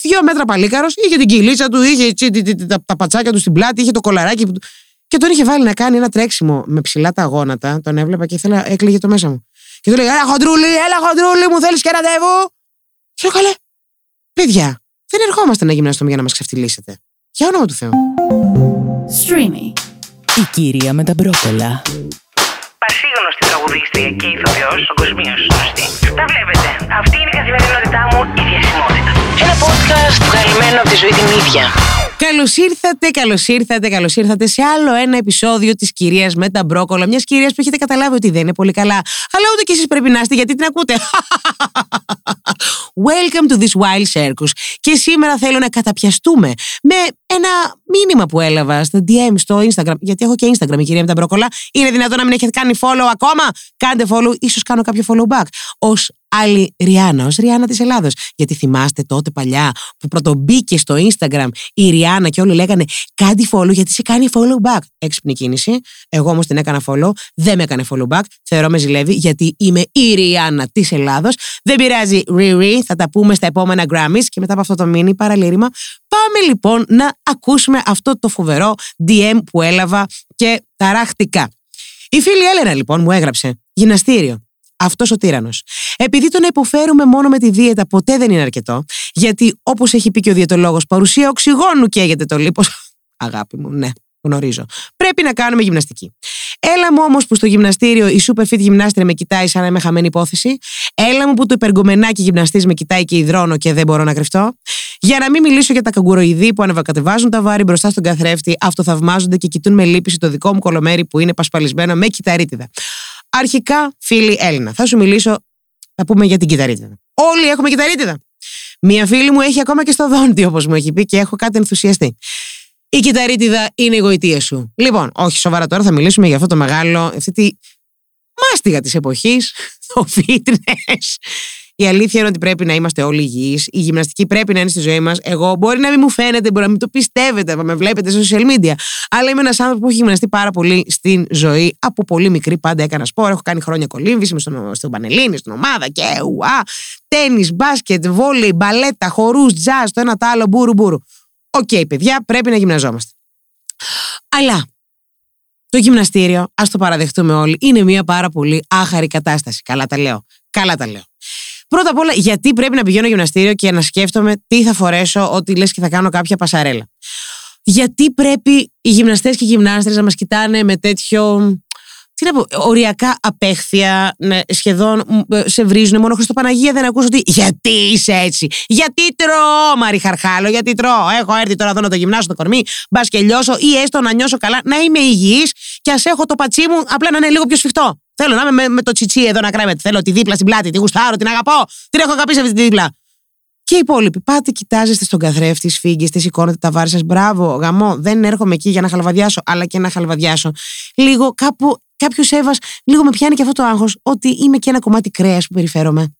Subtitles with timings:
[0.00, 2.12] δύο μέτρα παλίκαρος, είχε την κυλίτσα του, είχε
[2.86, 4.52] τα πατσάκια του στην πλάτη, είχε το κολαράκι.
[5.08, 7.80] Και τον είχε βάλει να κάνει ένα τρέξιμο με ψηλά τα γόνατα.
[7.80, 9.46] Τον έβλεπα και ήθελα, έκλειγε το μέσα μου.
[9.80, 12.52] Και του λέει: Έλα χοντρούλι, έλα χοντρούλι, μου θέλεις και ραντεβού.
[13.14, 13.54] Και λέω: Καλέ,
[14.32, 16.98] παιδιά, δεν ερχόμαστε να γυμναστούμε για να μας ξεφτυλίσετε.
[17.30, 17.90] Για όνομα του Θεού.
[19.20, 19.66] Streamy.
[20.40, 21.82] Η κυρία με τα μπρόκολα.
[22.82, 25.86] Πασίγνωστη τραγουδίστρια και ηθοποιός, παγκοσμίω γνωστή.
[26.18, 26.68] Τα βλέπετε.
[27.00, 28.39] Αυτή είναι η καθημερινότητά μου, η διασημότητα.
[29.50, 31.72] Ένα podcast βγαλμένο από τη ζωή την ίδια.
[32.16, 37.06] Καλώς ήρθατε, καλώς ήρθατε, καλώς ήρθατε σε άλλο ένα επεισόδιο της κυρίας με τα μπρόκολα.
[37.06, 39.00] Μιας κυρίας που έχετε καταλάβει ότι δεν είναι πολύ καλά.
[39.32, 40.94] Αλλά ούτε και εσείς πρέπει να είστε γιατί την ακούτε.
[43.10, 44.50] Welcome to this wild circus.
[44.80, 46.94] Και σήμερα θέλω να καταπιαστούμε με
[47.34, 47.48] ένα
[47.86, 49.94] μήνυμα που έλαβα στο DM στο Instagram.
[50.00, 51.46] Γιατί έχω και Instagram, η κυρία με τα μπρόκολα.
[51.72, 53.42] Είναι δυνατόν να μην έχετε κάνει follow ακόμα;
[53.76, 55.44] Κάντε follow, ίσως κάνω κάποιο follow back.
[55.78, 55.92] Ω
[56.30, 58.14] άλλη Ριάννα, ως Ριάννα της Ελλάδος.
[58.34, 63.72] Γιατί θυμάστε τότε παλιά που πρωτομπήκε στο Instagram η Ριάννα και όλοι λέγανε Κάντε follow
[63.72, 64.80] γιατί σε κάνει follow back.
[64.98, 65.80] Έξυπνη κίνηση.
[66.08, 68.22] Εγώ όμως την έκανα follow, δεν με έκανε follow back.
[68.42, 71.34] Θεωρώ με ζηλεύει γιατί είμαι η Ριάννα της Ελλάδος.
[71.64, 75.14] Δεν πειράζει, Riri, θα τα πούμε στα επόμενα Grammys και μετά από αυτό το μήνυμα
[75.16, 75.68] παραλήρημα.
[76.10, 78.74] Πάμε λοιπόν να ακούσουμε αυτό το φοβερό
[79.08, 81.50] DM που έλαβα και ταράχτηκα.
[82.08, 84.44] Η φίλη Έλενα λοιπόν μου έγραψε γυμναστήριο
[84.76, 85.62] αυτός ο τύρανος.
[85.96, 90.10] Επειδή το να υποφέρουμε μόνο με τη δίαιτα ποτέ δεν είναι αρκετό, γιατί όπως έχει
[90.10, 92.92] πει και ο διαιτολόγος, παρουσία οξυγόνου καίγεται το λίπος.
[93.16, 94.64] Αγάπη μου, ναι, γνωρίζω.
[94.96, 96.12] Πρέπει να κάνουμε γυμναστική.
[96.58, 99.80] Έλα μου όμως που στο γυμναστήριο η super fit γυμνάστρια με κοιτάει σαν να είμαι
[99.80, 100.58] χαμένη υπόθεση.
[100.94, 104.52] Έλα μου που το υπεργομενάκι γυμναστής με κοιτάει και υδρώνω και δεν μπορώ να κρυφτώ.
[105.00, 109.36] Για να μην μιλήσω για τα καγκουροειδή που ανεβακατεβάζουν τα βάρη μπροστά στον καθρέφτη, αυτοθαυμάζονται
[109.36, 112.70] και κοιτούν με λύπηση το δικό μου κολομέρι που είναι πασπαλισμένο με κυταρίτιδα.
[113.30, 115.38] Αρχικά, φίλη Έλληνα, θα σου μιλήσω,
[115.94, 116.98] θα πούμε για την κυταρίτιδα.
[117.14, 118.18] Όλοι έχουμε κυταρίτιδα.
[118.80, 121.58] Μία φίλη μου έχει ακόμα και στο δόντι, όπως μου έχει πει, και έχω κάτι
[121.58, 122.16] ενθουσιαστεί.
[122.92, 124.72] Η κυταρίτιδα είναι η γοητεία σου.
[124.76, 127.50] Λοιπόν, όχι σοβαρά τώρα, θα μιλήσουμε για αυτό το μεγάλο, αυτή τη
[128.50, 129.52] μάστιγα της εποχής,
[129.94, 131.16] το fitness,
[131.80, 133.68] η αλήθεια είναι ότι πρέπει να είμαστε όλοι υγιείς.
[133.72, 135.18] Η γυμναστική πρέπει να είναι στη ζωή μας.
[135.22, 138.18] Εγώ μπορεί να μην μου φαίνεται, μπορεί να μην το πιστεύετε, να με βλέπετε σε
[138.20, 138.72] social media.
[139.10, 141.76] Αλλά είμαι ένας άνθρωπος που έχει γυμναστεί πάρα πολύ στην ζωή.
[141.78, 143.30] Από πολύ μικρή πάντα έκανα σπορ.
[143.30, 146.62] Έχω κάνει χρόνια κολύμβηση στον, στον Πανελλήνιο, στην ομάδα και ουά.
[147.08, 150.98] Τέννη, μπάσκετ, βόλεϊ, μπαλέτα, χορούς, τζαζ, το ένα το άλλο, μπούρου μπούρου.
[151.50, 153.12] OK, okay, παιδιά, πρέπει να γυμναζόμαστε.
[154.28, 154.64] Αλλά
[155.68, 159.62] το γυμναστήριο, ας το παραδεχτούμε όλοι, είναι μια πάρα πολύ άχαρη κατάσταση.
[159.62, 160.24] Καλά τα λέω.
[160.50, 161.02] Καλά τα λέω.
[161.68, 165.56] Πρώτα απ' όλα, γιατί πρέπει να πηγαίνω γυμναστήριο και να σκέφτομαι τι θα φορέσω, ότι
[165.56, 166.88] λες και θα κάνω κάποια πασαρέλα.
[167.62, 171.54] Γιατί πρέπει οι γυμναστές και οι γυμνάστρε να μας κοιτάνε με τέτοιο.
[172.20, 176.00] Τι να πω, οριακά απέχθεια, ναι, σχεδόν σε βρίζουν.
[176.00, 177.22] Μόνο Χριστοπαναγία δεν ακούσω ότι.
[177.26, 181.08] Γιατί είσαι έτσι, Γιατί τρώω, Μαρή Χαρχάλο, γιατί τρώω.
[181.20, 184.14] Έχω έρθει τώρα εδώ να το γυμνάσω το κορμί, μπας και λιώσω ή έστω να
[184.14, 187.44] νιώσω καλά, να είμαι υγιής και ας έχω το πατσί μου απλά να είναι λίγο
[187.46, 188.00] πιο σφιχτό.
[188.14, 189.78] Θέλω να είμαι με, με το τσιτσί εδώ να κρέμεται.
[189.82, 191.64] Θέλω τη δίπλα στην πλάτη, τη γουστάρω, την αγαπώ.
[191.90, 192.90] Την έχω αγαπήσει αυτή τη δίπλα.
[193.64, 194.20] Και οι υπόλοιποι.
[194.20, 197.02] Πάτε, κοιτάζεστε στον καθρέφτη, σφίγγεστε, σηκώνετε τα βάρη σας.
[197.02, 197.96] Μπράβο, γαμό.
[197.96, 200.50] Δεν έρχομαι εκεί για να χαλβαδιάσω, αλλά και να χαλβαδιάσω.
[200.94, 202.50] Λίγο κάπου, κάποιος έβα,
[202.84, 206.14] λίγο με πιάνει και αυτό το άγχος ότι είμαι και ένα κομμάτι κρέας που περιφέρομαι.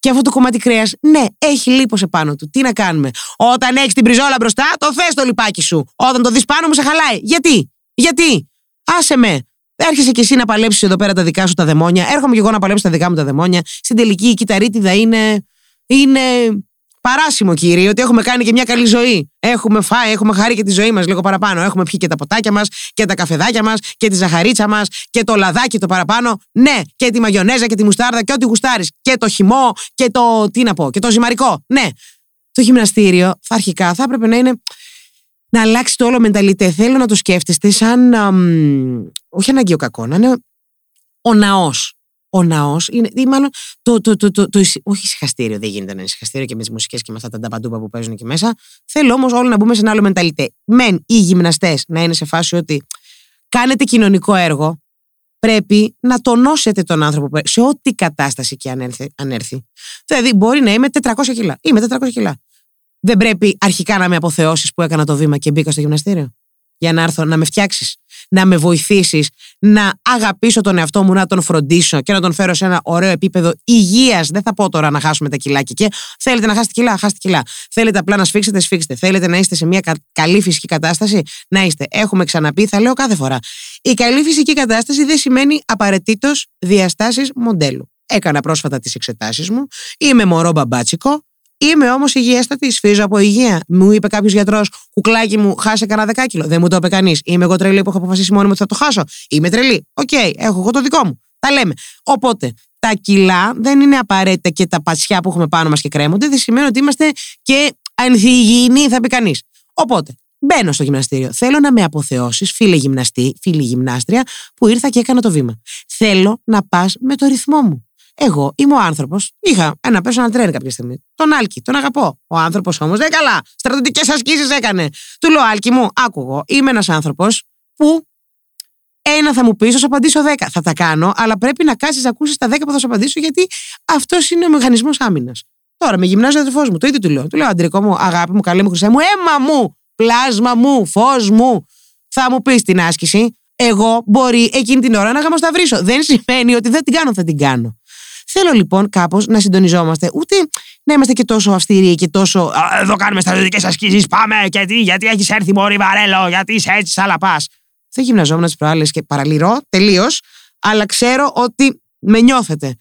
[0.00, 2.50] Και αυτό το κομμάτι κρέας, ναι, έχει λίπος επάνω του.
[2.50, 5.84] Τι να κάνουμε; Όταν έχεις την πριζόλα μπροστά, το θες το λιπάκι σου.
[5.96, 7.18] Όταν το δεις πάνω μου, σε χαλάει.
[7.22, 8.48] Γιατί, γιατί;
[8.98, 9.42] Άσε με.
[9.76, 12.06] Έρχεσαι και εσύ να παλέψεις εδώ πέρα τα δικά σου τα δαιμόνια.
[12.12, 13.60] Έρχομαι και εγώ να παλέψω τα δικά μου τα δαιμόνια.
[13.64, 15.46] Στην τελική η κυταρίτιδα είναι.
[15.86, 16.20] είναι
[17.10, 19.30] παράσιμο, κύριε, ότι έχουμε κάνει και μια καλή ζωή.
[19.38, 21.60] Έχουμε φάει, έχουμε χαρεί και τη ζωή μας λίγο παραπάνω.
[21.62, 25.24] Έχουμε πιει και τα ποτάκια μας και τα καφεδάκια μας και τη ζαχαρίτσα μας και
[25.24, 26.40] το λαδάκι το παραπάνω.
[26.52, 28.90] Ναι, και τη μαγιονέζα και τη μουστάρδα και ό,τι γουστάρεις.
[29.00, 30.50] Και το χυμό και το.
[30.50, 31.64] τι να πω, και το ζυμαρικό.
[31.66, 31.88] Ναι.
[32.52, 34.60] Το γυμναστήριο αρχικά θα έπρεπε να είναι
[35.50, 36.70] να αλλάξει το όλο μενταλιτέ.
[36.70, 38.14] Θέλω να το σκέφτεστε σαν.
[39.28, 40.36] όχι αναγκαίο κακό, να είναι
[41.20, 41.97] ο ναός.
[42.30, 43.08] Ο ναός είναι.
[43.14, 43.50] Ή μάλλον
[43.82, 46.70] το, το, το, το, το, όχι ησυχαστήριο, δεν γίνεται να είναι ησυχαστήριο και με τις
[46.70, 48.54] μουσικές και με αυτά τα νταμπαντούμπα που παίζουν εκεί μέσα.
[48.84, 50.50] Θέλω όμως όλοι να μπούμε σε ένα άλλο μενταλιτέ.
[50.64, 52.82] Μεν οι γυμναστές να είναι σε φάση ότι
[53.48, 54.78] κάνετε κοινωνικό έργο,
[55.38, 59.12] πρέπει να τονώσετε τον άνθρωπο σε ό,τι κατάσταση και αν έρθει.
[59.16, 59.66] Αν έρθει.
[60.06, 61.58] Δηλαδή, μπορεί να είμαι 400 κιλά.
[61.62, 62.40] Είμαι 400 κιλά
[63.00, 66.34] δεν πρέπει αρχικά να με αποθεώσει που έκανα το βήμα και μπήκα στο γυμναστήριο;
[66.78, 67.96] Για να έρθω να με φτιάξεις,
[68.28, 69.28] να με βοηθήσεις,
[69.58, 73.10] να αγαπήσω τον εαυτό μου, να τον φροντίσω και να τον φέρω σε ένα ωραίο
[73.10, 74.28] επίπεδο υγείας.
[74.28, 75.74] Δεν θα πω τώρα να χάσουμε τα κιλάκια.
[75.74, 77.42] Και θέλετε να χάσετε κιλά, χάσετε κιλά.
[77.70, 78.94] Θέλετε απλά να σφίξετε, σφίξτε.
[78.94, 79.80] Θέλετε να είστε σε μια
[80.12, 81.86] καλή φυσική κατάσταση, να είστε.
[81.90, 83.38] Έχουμε ξαναπεί, θα λέω κάθε φορά.
[83.82, 87.90] Η καλή φυσική κατάσταση δεν σημαίνει απαραίτητος διαστάσεις μοντέλου.
[88.06, 89.66] Έκανα πρόσφατα τις εξετάσεις μου.
[89.98, 91.22] Είμαι μωρό μπαμπάτσικο
[91.58, 93.60] Είμαι όμως υγιέστατη, σφίζω από υγεία.
[93.68, 96.46] Μου είπε κάποιος γιατρός, κουκλάκι μου, χάσε κανένα δεκάκιλο.
[96.46, 97.20] Δεν μου το είπε κανείς.
[97.24, 99.02] Είμαι εγώ τρελή που έχω αποφασίσει μόνη μου ότι θα το χάσω.
[99.30, 99.86] Είμαι τρελή.
[99.92, 101.20] Οκ, έχω εγώ το δικό μου.
[101.38, 101.72] Τα λέμε.
[102.02, 106.28] Οπότε, τα κιλά δεν είναι απαραίτητα και τα πατσιά που έχουμε πάνω μας και κρέμονται.
[106.28, 107.12] Δεν σημαίνει ότι είμαστε
[107.42, 109.42] και ανθυγιεινοί, θα πει κανείς.
[109.72, 111.32] Οπότε, μπαίνω στο γυμναστήριο.
[111.32, 114.22] Θέλω να με αποθεώσεις, φίλε γυμναστή, φίλη γυμνάστρια,
[114.54, 115.60] που ήρθα και έκανα το βήμα.
[115.88, 117.87] Θέλω να πας με το ρυθμό μου.
[118.20, 119.32] Εγώ είμαι ο άνθρωπος.
[119.40, 121.04] Είχα ένα personal trainer κάποια στιγμή.
[121.14, 122.20] Τον Άλκη, τον αγαπώ.
[122.26, 123.40] Ο άνθρωπος όμως δεν καλά.
[123.56, 124.88] Στρατιωτικές ασκήσεις έκανε.
[125.20, 126.42] Του λέω Άλκη μου, άκουγω.
[126.46, 127.42] Είμαι ένας άνθρωπος
[127.76, 128.06] που
[129.02, 130.48] ένα θα μου πεις, θα σου απαντήσω δέκα.
[130.48, 133.20] Θα τα κάνω, αλλά πρέπει να κάτσει να ακούσεις τα δέκα που θα σου απαντήσω,
[133.20, 133.46] γιατί
[133.84, 135.42] αυτός είναι ο μηχανισμός άμυνας.
[135.76, 137.26] Τώρα με γυμνάζει ο αδερφός μου, το ίδιο του λέω.
[137.26, 141.30] Του λέω Αντρικό μου, αγάπη μου, καλή μου χρυσέ μου, αίμα μου, πλάσμα μου, φως
[141.30, 141.66] μου.
[142.08, 143.38] Θα μου πεις την άσκηση.
[143.56, 145.82] Εγώ μπορεί εκείνη την ώρα να γαμοσταυρίσω.
[145.82, 147.77] Δεν σημαίνει ότι δεν την κάνω, θα την κάνω.
[148.30, 150.36] Θέλω λοιπόν κάπως να συντονιζόμαστε, ούτε
[150.82, 152.40] να είμαστε και τόσο αυστηροί και τόσο.
[152.40, 154.34] «Α, Εδώ κάνουμε στρατιωτικές ασκήσεις, πάμε!
[154.48, 157.46] Και τι, γιατί έχεις έρθει Μωρή Βαρέλο, γιατί είσαι έτσι, σαν πας.
[157.94, 160.20] Δεν γυμναζόμουν τι προάλλες και παραλυρώ τελείως,
[160.58, 162.74] αλλά ξέρω ότι με νιώθετε.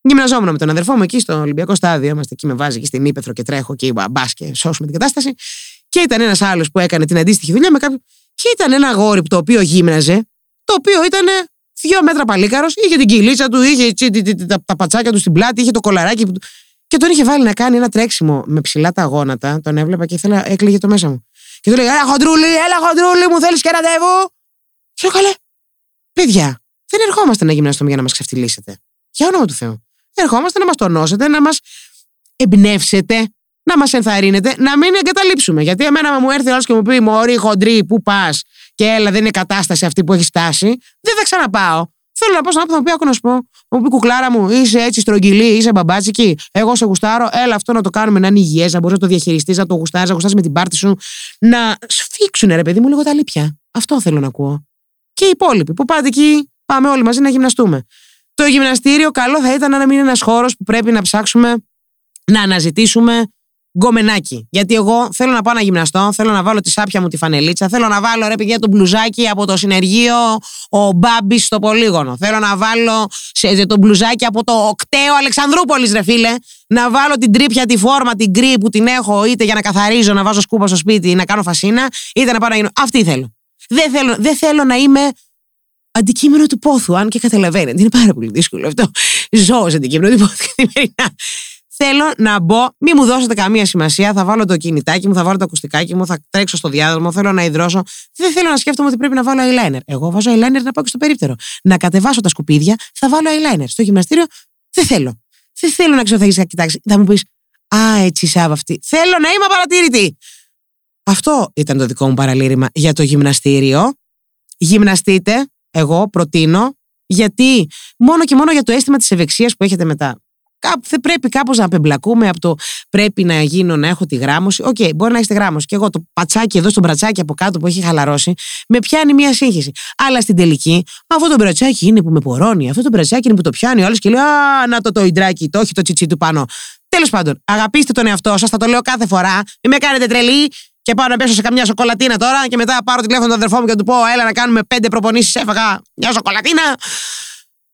[0.00, 2.08] Γυμναζόμουν με τον αδερφό μου εκεί στο Ολυμπιακό στάδιο.
[2.08, 4.98] Είμαστε εκεί, με βάζει εκεί στην ύπεθρο και τρέχω και είπα μπας και σώσουμε την
[4.98, 5.34] κατάσταση.
[5.88, 8.02] Και ήταν ένας άλλος που έκανε την αντίστοιχη δουλειά με κάποιον.
[8.34, 10.28] Και ήταν ένα αγόρι που το οποίο γύμναζε,
[10.64, 11.26] το οποίο ήταν
[11.80, 15.12] δύο μέτρα παλίκαρος, είχε την κυλίτσα του, είχε τσι, τι, τι, τι, τα, τα πατσάκια
[15.12, 16.26] του στην πλάτη, είχε το κολαράκι.
[16.26, 16.32] Που...
[16.32, 16.42] του-
[16.86, 19.60] Και τον είχε βάλει να κάνει ένα τρέξιμο με ψηλά τα γόνατα.
[19.60, 21.26] Τον έβλεπα και ήθελα, έκλαιγε το μέσα μου.
[21.60, 24.30] Και του λέει: Έλα χοντρούλι, έλα χοντρούλι, μου θέλεις και ραντεβού.
[24.94, 25.32] Και λέω καλέ.
[26.12, 26.60] Παιδιά,
[26.90, 28.78] δεν ερχόμαστε να γυμναστούμε για να μας ξεφτυλίσετε.
[29.10, 29.82] Για όνομα του Θεού.
[30.14, 31.58] Ερχόμαστε να μας τονώσετε, να μας
[32.36, 33.28] εμπνεύσετε,
[33.62, 35.62] να μας ενθαρρύνετε, να μην εγκαταλείψουμε.
[35.62, 38.42] Γιατί εμένα, άμα μου έρθει ο άλλο και μου πει Μωρή, χοντρή, πού πας,
[38.78, 40.66] και έλα, δεν είναι κατάσταση αυτή που έχει φτάσει,
[41.00, 41.86] δεν θα ξαναπάω.
[42.12, 43.30] Θέλω να πάω στον άνθρωπο που θα μου πει: Άκου να σου πω,
[43.68, 46.38] θα μου πει κουκλάρα μου, είσαι έτσι στρογγυλή, είσαι μπαμπάτσικη.
[46.52, 49.06] Εγώ σε γουστάρω, έλα αυτό να το κάνουμε να είναι υγιές, να μπορείς να το
[49.06, 50.96] διαχειριστείς, να το γουστάρεις, να γουστάρεις με την πάρτη σου.
[51.38, 53.58] Να σφίξουν, ρε παιδί μου, λίγο τα λίπια.
[53.70, 54.64] Αυτό θέλω να ακούω.
[55.12, 57.84] Και οι υπόλοιποι που πάτε εκεί, πάμε όλοι μαζί να γυμναστούμε.
[58.34, 61.56] Το γυμναστήριο, καλό θα ήταν να μην είναι ένας χώρος που πρέπει να ψάξουμε
[62.24, 63.26] να αναζητήσουμε
[63.78, 64.48] γκομενάκι.
[64.50, 67.68] Γιατί εγώ θέλω να πάω να γυμναστώ, θέλω να βάλω τη σάπια μου τη φανελίτσα,
[67.68, 70.14] θέλω να βάλω ρε παιδιά το μπλουζάκι από το συνεργείο
[70.68, 72.16] ο Μπάμπης στο πολύγωνο.
[72.16, 76.34] Θέλω να βάλω σε, το μπλουζάκι από το ΚΤΕΟ Αλεξανδρούπολης, ρε φίλε.
[76.66, 80.12] Να βάλω την τρίπια, τη φόρμα, την γκρι που την έχω, είτε για να καθαρίζω,
[80.12, 82.68] να βάζω σκούπα στο σπίτι, να κάνω φασίνα, είτε να πάω να γίνω.
[82.74, 83.32] Αυτή θέλω.
[83.68, 85.00] Δεν θέλω, δεν θέλω να είμαι
[85.90, 87.80] αντικείμενο του πόθου, αν και καταλαβαίνετε.
[87.80, 88.90] Είναι πάρα πολύ δύσκολο αυτό.
[89.30, 91.14] Ζω σε αντικείμενο του πόθου καθημερινά.
[91.80, 94.12] Θέλω να μπω, μη μου δώσετε καμία σημασία.
[94.12, 97.32] Θα βάλω το κινητάκι μου, θα βάλω το ακουστικάκι μου, θα τρέξω στο διάδρομο, θέλω
[97.32, 97.82] να υδρώσω.
[98.16, 99.80] Δεν θέλω να σκέφτομαι ότι πρέπει να βάλω eyeliner.
[99.84, 101.34] Εγώ βάζω eyeliner να πάω και στο περίπτερο.
[101.62, 103.64] Να κατεβάσω τα σκουπίδια, θα βάλω eyeliner.
[103.66, 104.24] Στο γυμναστήριο
[104.70, 105.20] δεν θέλω.
[105.60, 106.80] Δεν θέλω να ξέρω θα έχεις κοιτάξει.
[106.84, 107.24] Θα μου πεις,
[107.74, 108.78] Α, έτσι Σάβα αυτή.
[108.82, 110.16] Θέλω να είμαι απαρατήρητη.
[111.02, 113.92] Αυτό ήταν το δικό μου παραλήρημα για το γυμναστήριο.
[114.56, 116.76] Γυμναστείτε, εγώ προτείνω,
[117.06, 117.66] γιατί
[117.98, 120.20] μόνο και μόνο για το αίσθημα της ευεξίας που έχετε μετά.
[120.58, 122.54] Κάπου, δεν πρέπει κάπως να απεμπλακούμε από το
[122.90, 124.62] πρέπει να γίνω να έχω τη γράμμωση.
[124.62, 125.66] Οκ, μπορεί να έχετε γράμμωση.
[125.66, 128.34] Και εγώ το πατσάκι εδώ στο μπρατσάκι από κάτω που έχει χαλαρώσει,
[128.68, 129.70] με πιάνει μια σύγχυση.
[129.96, 132.70] Αλλά στην τελική, αυτό το μπρατσάκι είναι που με πωρώνει.
[132.70, 135.04] Αυτό το μπρατσάκι είναι που το πιάνει ο άλλος και λέει Α, να το το
[135.04, 136.44] ιντράκι, το έχει το τσιτσί του πάνω.
[136.88, 139.34] Τέλος πάντων, αγαπήστε τον εαυτό σας, θα το λέω κάθε φορά.
[139.34, 140.48] Μην με κάνετε τρελή
[140.82, 143.66] και πάω να πέσω σε καμιά σοκολατίνα τώρα και μετά πάρω τηλέφωνο τον αδερφό μου
[143.66, 145.34] και του πω: Έλα να κάνουμε πέντε προπονήσεις.
[145.34, 146.62] Έφαγα μια σοκολατίνα.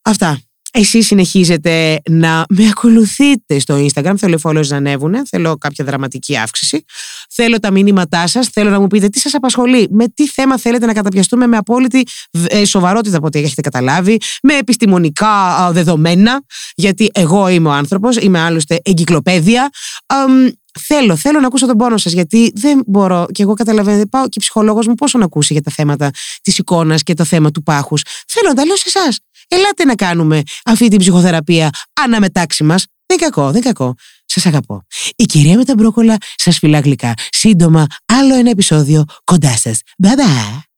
[0.02, 0.40] Αυτά.
[0.76, 4.14] Εσείς συνεχίζετε να με ακολουθείτε στο Instagram.
[4.16, 5.26] Θέλω οι followers να ανέβουν.
[5.26, 6.84] Θέλω κάποια δραματική αύξηση.
[7.30, 8.48] Θέλω τα μηνύματά σας.
[8.48, 9.88] Θέλω να μου πείτε τι σας απασχολεί.
[9.90, 12.06] Με τι θέμα θέλετε να καταπιαστούμε με απόλυτη
[12.46, 14.18] ε, σοβαρότητα από ό,τι έχετε καταλάβει.
[14.42, 16.42] Με επιστημονικά α, δεδομένα.
[16.74, 18.16] Γιατί εγώ είμαι ο άνθρωπος.
[18.16, 19.70] Είμαι άλλωστε εγκυκλοπαίδεια.
[20.06, 20.48] Αμ,
[20.80, 23.26] Θέλω, θέλω να ακούσω τον πόνο σας, γιατί δεν μπορώ.
[23.32, 26.10] Και εγώ καταλαβαίνετε, πάω και ψυχολόγος μου πόσο να ακούσει για τα θέματα
[26.42, 28.02] της εικόνας και το θέμα του πάχους.
[28.28, 29.18] Θέλω να τα λέω σε εσάς.
[29.48, 31.70] Ελάτε να κάνουμε αυτή την ψυχοθεραπεία
[32.02, 32.86] αναμετάξι μας.
[33.06, 33.94] Δεν κακό, δεν κακό.
[34.24, 34.86] Σας αγαπώ.
[35.16, 37.14] Η κυρία με τα μπρόκολα σας φυλά γλυκά.
[37.30, 39.80] Σύντομα, άλλο ένα επεισόδιο κοντά σας.
[40.02, 40.73] Bye bye.